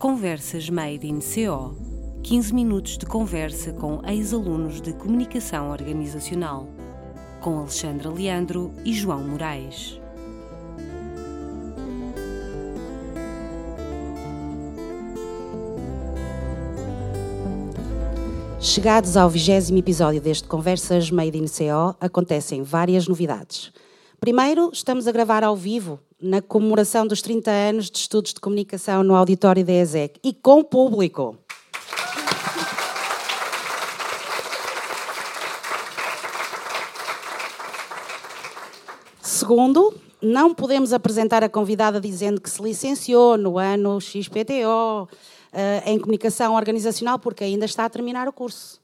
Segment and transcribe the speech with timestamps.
[0.00, 1.76] Conversas Made in CO
[2.22, 6.66] 15 minutos de conversa com ex-alunos de Comunicação Organizacional,
[7.42, 10.00] com Alexandra Leandro e João Moraes.
[18.58, 23.70] Chegados ao vigésimo episódio deste Conversas Made in CO, acontecem várias novidades.
[24.20, 29.02] Primeiro, estamos a gravar ao vivo, na comemoração dos 30 anos de estudos de comunicação
[29.02, 31.38] no auditório da ESEC e com público.
[39.22, 45.08] Segundo, não podemos apresentar a convidada dizendo que se licenciou no ano XPTO
[45.50, 48.79] eh, em comunicação organizacional, porque ainda está a terminar o curso.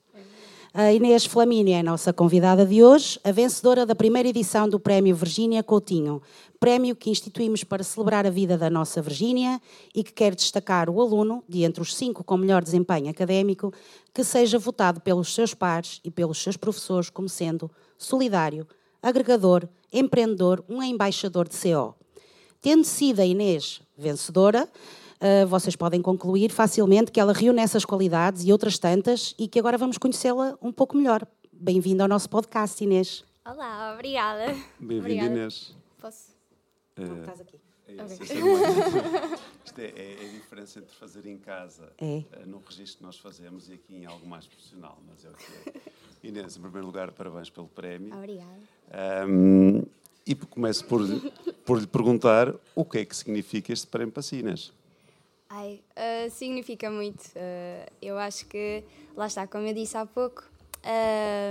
[0.79, 4.79] A Inês Flamini é a nossa convidada de hoje, a vencedora da primeira edição do
[4.79, 6.21] Prémio Virgínia Coutinho,
[6.61, 9.59] prémio que instituímos para celebrar a vida da nossa Virgínia
[9.95, 13.73] e que quer destacar o aluno, de entre os cinco com melhor desempenho académico,
[14.13, 18.69] que seja votado pelos seus pares e pelos seus professores como sendo solidário,
[19.03, 21.95] agregador, empreendedor, um embaixador de CO.
[22.61, 24.69] Tendo sido a Inês vencedora,
[25.21, 29.59] uh, vocês podem concluir facilmente que ela reúne essas qualidades e outras tantas e que
[29.59, 31.27] agora vamos conhecê-la um pouco melhor.
[31.53, 33.25] Bem-vinda ao nosso podcast, Inês.
[33.45, 34.55] Olá, obrigada.
[34.79, 35.75] Bem-vinda, Inês.
[36.01, 36.37] Posso?
[36.97, 37.57] Não, estás aqui.
[37.89, 38.05] É, é
[39.65, 42.17] Isto é, é- é a diferença entre fazer em casa, É.
[42.33, 45.33] eh, no registro que nós fazemos, e aqui em algo mais profissional, mas é o
[45.33, 46.29] que é.
[46.29, 48.13] Inês, em primeiro lugar, parabéns pelo prémio.
[48.13, 48.59] Obrigada.
[48.91, 49.83] Ahm,
[50.27, 51.01] e começo por,
[51.65, 54.73] por lhe perguntar o que é que significa este prémio para si, Inês.
[55.59, 57.25] Ai, ah, significa muito.
[57.35, 58.85] Ah, eu acho que,
[59.17, 60.45] lá está, como eu disse há pouco,
[60.85, 61.51] ah,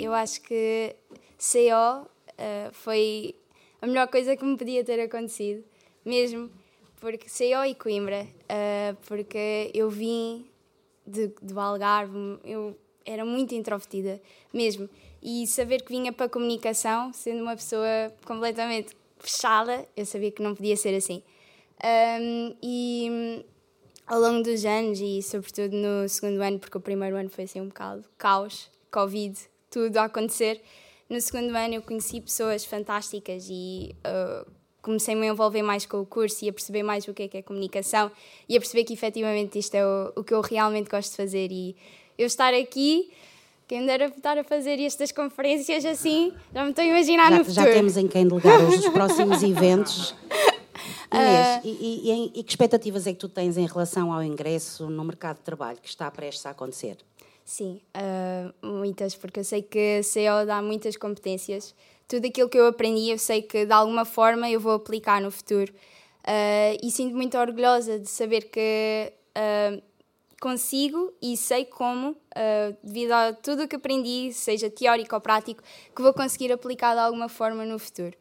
[0.00, 0.96] eu acho que
[1.36, 2.08] CO
[2.72, 3.34] foi
[3.82, 5.62] a melhor coisa que me podia ter acontecido,
[6.04, 6.50] mesmo,
[7.00, 8.26] porque CO e Coimbra,
[9.06, 10.46] porque eu vim
[11.06, 14.22] de, do Algarve, eu era muito introvertida,
[14.54, 14.88] mesmo.
[15.20, 20.42] E saber que vinha para a comunicação, sendo uma pessoa completamente fechada, eu sabia que
[20.42, 21.22] não podia ser assim.
[21.84, 23.44] Um, e
[24.06, 27.60] ao longo dos anos, e sobretudo no segundo ano, porque o primeiro ano foi assim
[27.60, 29.38] um bocado caos, Covid,
[29.70, 30.60] tudo a acontecer.
[31.08, 34.50] No segundo ano eu conheci pessoas fantásticas e uh,
[34.82, 37.36] comecei-me a envolver mais com o curso e a perceber mais o que é que
[37.38, 38.10] é comunicação
[38.48, 41.50] e a perceber que efetivamente isto é o, o que eu realmente gosto de fazer.
[41.52, 41.76] E
[42.16, 43.10] eu estar aqui,
[43.66, 47.38] quem me dera estar a fazer estas conferências assim, já me estou a imaginar Já,
[47.38, 47.74] no já futuro.
[47.76, 50.14] temos em quem delegar os próximos eventos.
[51.12, 54.88] Inês, e, e- e e que expectativas é que tu tens em relação ao ingresso
[54.90, 56.96] no mercado de trabalho que está prestes a acontecer?
[57.44, 61.74] Sim, ah, muitas, porque eu sei que CO dá muitas competências.
[62.06, 65.30] Tudo aquilo que eu aprendi, eu sei que de alguma forma eu vou aplicar no
[65.30, 65.72] futuro.
[66.24, 69.78] Ah, e sinto muito orgulhosa de saber que ah,
[70.40, 75.62] consigo e sei como, ah, devido a tudo o que aprendi, seja teórico ou prático,
[75.96, 78.14] que vou conseguir aplicar de alguma forma no futuro.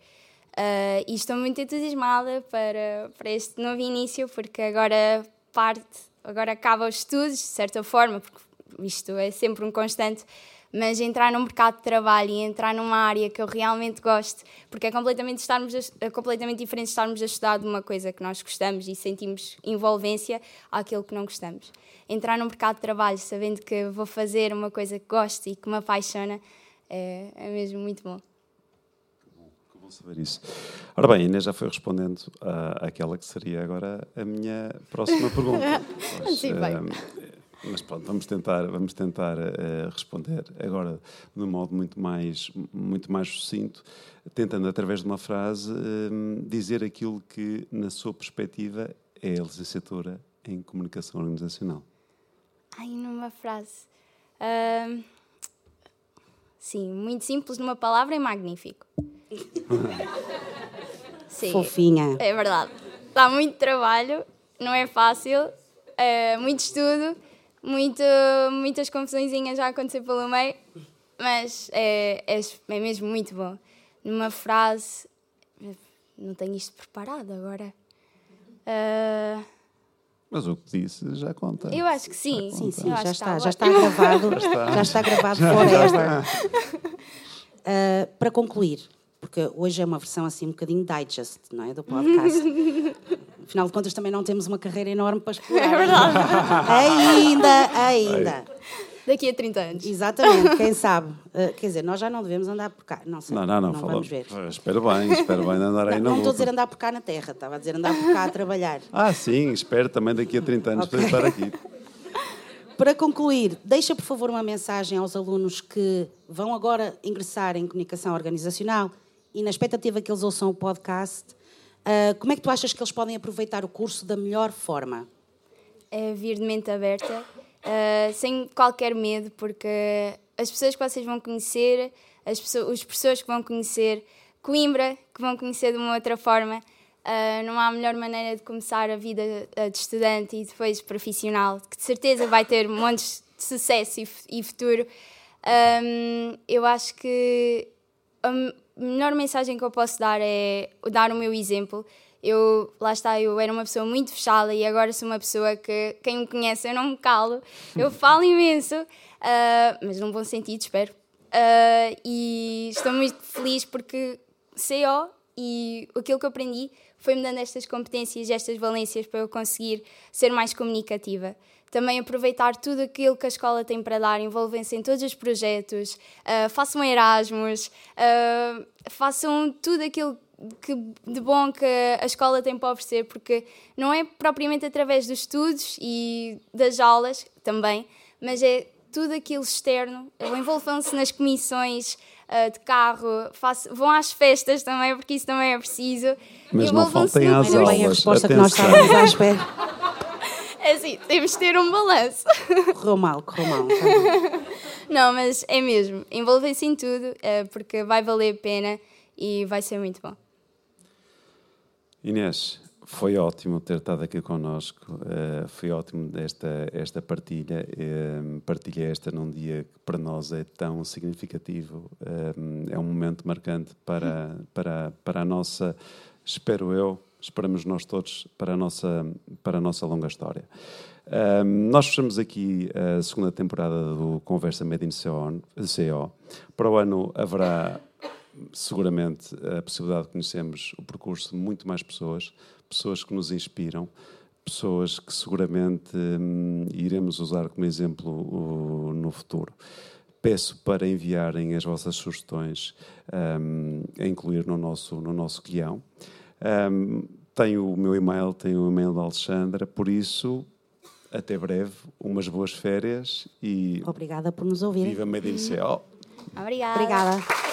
[0.60, 5.24] Ah, e estou muito entusiasmada para, para este novo início, porque agora
[5.54, 5.86] parte,
[6.24, 8.40] agora acaba os estudos, de certa forma, porque
[8.80, 10.26] isto é sempre um constante,
[10.74, 14.88] mas entrar no mercado de trabalho e entrar numa área que eu realmente gosto, porque
[14.88, 18.42] é completamente, estarmos a, é completamente diferente estarmos a estudar de uma coisa que nós
[18.42, 20.42] gostamos e sentimos envolvência
[20.72, 21.72] àquilo que não gostamos.
[22.10, 25.70] Entrar no mercado de trabalho sabendo que vou fazer uma coisa que gosto e que
[25.70, 26.42] me apaixona
[26.90, 28.20] é, é mesmo muito bom.
[29.88, 30.42] Bom saber isso.
[30.98, 35.30] Ora bem, a Inês já foi respondendo à, àquela que seria agora a minha próxima
[35.30, 35.64] pergunta.
[36.18, 36.74] Pois, Sim, bem.
[36.76, 36.90] ehm,
[37.64, 41.00] mas pronto, vamos tentar, vamos tentar eh, responder agora
[41.34, 43.82] de um modo muito mais, muito mais sucinto,
[44.36, 50.20] tentando através de uma frase ehm, dizer aquilo que, na sua perspectiva, é a licenciatura
[50.46, 51.82] em comunicação organizacional.
[52.78, 53.88] Ai, numa frase.
[54.42, 55.02] Ahm,
[56.68, 58.86] sim, muito simples numa palavra é magnífico.
[61.30, 62.18] sim, Fofinha.
[62.20, 62.72] é verdade.
[63.14, 64.26] Dá muito trabalho,
[64.60, 65.50] não é fácil,
[65.96, 67.16] é muito estudo,
[67.64, 68.04] muito,
[68.52, 70.56] muitas confusõezinhas já a acontecer pelo meio,
[71.18, 73.58] mas é, é, é mesmo muito bom.
[74.04, 75.08] Numa frase,
[76.18, 77.74] não tenho isto preparado agora.
[78.66, 79.42] Ah,
[80.30, 81.70] Mas o que disse já conta.
[81.74, 82.52] eu acho que sim.
[82.52, 84.30] Sim, sim, eu acho já está, já está gravado,
[84.74, 86.24] já está gravado forever.
[87.60, 88.80] Uh, para concluir,
[89.22, 92.40] porque hoje é uma versão assim um bocadinho digest, não é, do podcast.
[93.48, 95.74] Afinal de contas também não temos uma carreira enorme para explorar.
[95.74, 96.18] É verdade.
[96.70, 98.46] Ainda, ainda.
[99.08, 99.86] Daqui a 30 anos.
[99.86, 101.08] Exatamente, quem sabe.
[101.28, 103.02] Uh, quer dizer, nós já não devemos andar por cá.
[103.06, 103.36] Não sei.
[103.36, 103.72] Não, não, não.
[103.72, 104.26] não vamos ver.
[104.50, 106.92] Espero bem, espero bem andar aí Não, na não estou a dizer andar por cá
[106.92, 108.82] na terra, estava a dizer andar por cá a trabalhar.
[108.92, 111.00] Ah, sim, espero também daqui a 30 anos Ok.
[111.00, 111.52] para estar aqui.
[112.78, 118.14] Para concluir, deixa por favor uma mensagem aos alunos que vão agora ingressar em comunicação
[118.14, 118.92] organizacional
[119.34, 121.26] e na expectativa que eles ouçam o podcast,
[121.84, 125.08] ah, como é que tu achas que eles podem aproveitar o curso da melhor forma?
[125.90, 127.24] é vir de mente aberta,
[127.68, 129.68] eh, sem qualquer medo, porque
[130.38, 131.92] as pessoas que vocês vão conhecer,
[132.26, 134.06] as pessoas, os professores que vão conhecer,
[134.42, 136.62] Coimbra, que vão conhecer de uma outra forma,
[137.04, 139.22] eh, não há melhor maneira de começar a vida
[139.54, 144.08] eh, de estudante e depois profissional, que de certeza vai ter montes de sucesso e,
[144.30, 144.88] e futuro.
[145.44, 147.68] Ahm, eu acho que
[148.24, 148.32] a
[148.78, 151.86] melhor mensagem que eu posso dar é dar o meu exemplo.
[152.22, 155.98] Eu, lá está, eu era uma pessoa muito fechada e agora sou uma pessoa que,
[156.04, 157.42] quem me conhece, eu não me calo.
[157.76, 158.76] Eu falo imenso,
[159.22, 160.94] ah, mas num bom sentido, espero.
[161.32, 164.20] Ah, e estou muito feliz porque
[164.56, 169.84] CO e aquilo que eu aprendi foi-me dando estas competências, estas valências para eu conseguir
[170.12, 171.36] ser mais comunicativa.
[171.70, 175.98] Também aproveitar tudo aquilo que a escola tem para dar, envolvem-se em todos os projetos,
[176.26, 180.18] ah, façam Erasmus, ah, façam tudo aquilo
[180.62, 180.76] que,
[181.06, 181.66] de bom que
[182.00, 183.46] a escola tem para oferecer, porque
[183.76, 187.88] não é propriamente através dos estudos e das aulas também,
[188.22, 190.12] mas é tudo aquilo externo.
[190.20, 191.98] Envolvam-se nas comissões
[192.30, 196.08] ah, de carro, façam- vão às festas também, porque isso também é preciso.
[196.52, 197.52] Mas não Envolvam-se faltem às curso.
[197.58, 198.70] bem a aulas, resposta que nós atenção.
[198.76, 199.38] estávamos à espera.
[200.60, 202.26] É assim, temos de ter um balanço.
[202.74, 203.68] Correu mal, correu mal.
[203.68, 204.42] Tá.
[204.90, 206.06] Não, mas é mesmo.
[206.12, 208.78] Envolvem-se em tudo, eh, porque vai valer a pena
[209.18, 210.14] e vai ser muito bom.
[212.04, 215.00] Inês, foi ótimo ter estado aqui connosco.
[215.06, 217.68] eh, foi ótimo esta, esta partilha.
[217.78, 221.90] eh, partilha esta num dia que para nós é tão significativo.
[222.06, 222.34] eh,
[222.72, 225.76] é um momento marcante para, para, para a nossa,
[226.24, 229.06] espero eu, esperamos nós todos, para a nossa,
[229.44, 230.48] para a nossa longa história.
[231.72, 234.90] Nós fechamos aqui a segunda temporada do Conversa Made in.
[234.90, 236.12] CO.
[236.56, 237.80] Para o ano haverá
[238.54, 242.34] seguramente a possibilidade de conhecermos o percurso de muito mais pessoas,
[242.70, 243.88] pessoas que nos inspiram,
[244.46, 249.54] pessoas que seguramente hum, iremos usar como exemplo o- no futuro.
[250.22, 252.74] Peço para enviarem as vossas sugestões
[253.40, 255.82] hum, a incluir no nosso, no nosso guião.
[256.72, 257.04] Hum,
[257.36, 260.44] tenho o meu e-mail, tenho o e-mail da Alexandra, por isso,
[261.12, 264.86] até breve, umas boas férias e Obrigada por nos ouvir.
[264.88, 265.36] viva Made in.
[265.36, 265.82] Obrigada.
[266.76, 267.47] Obrigada.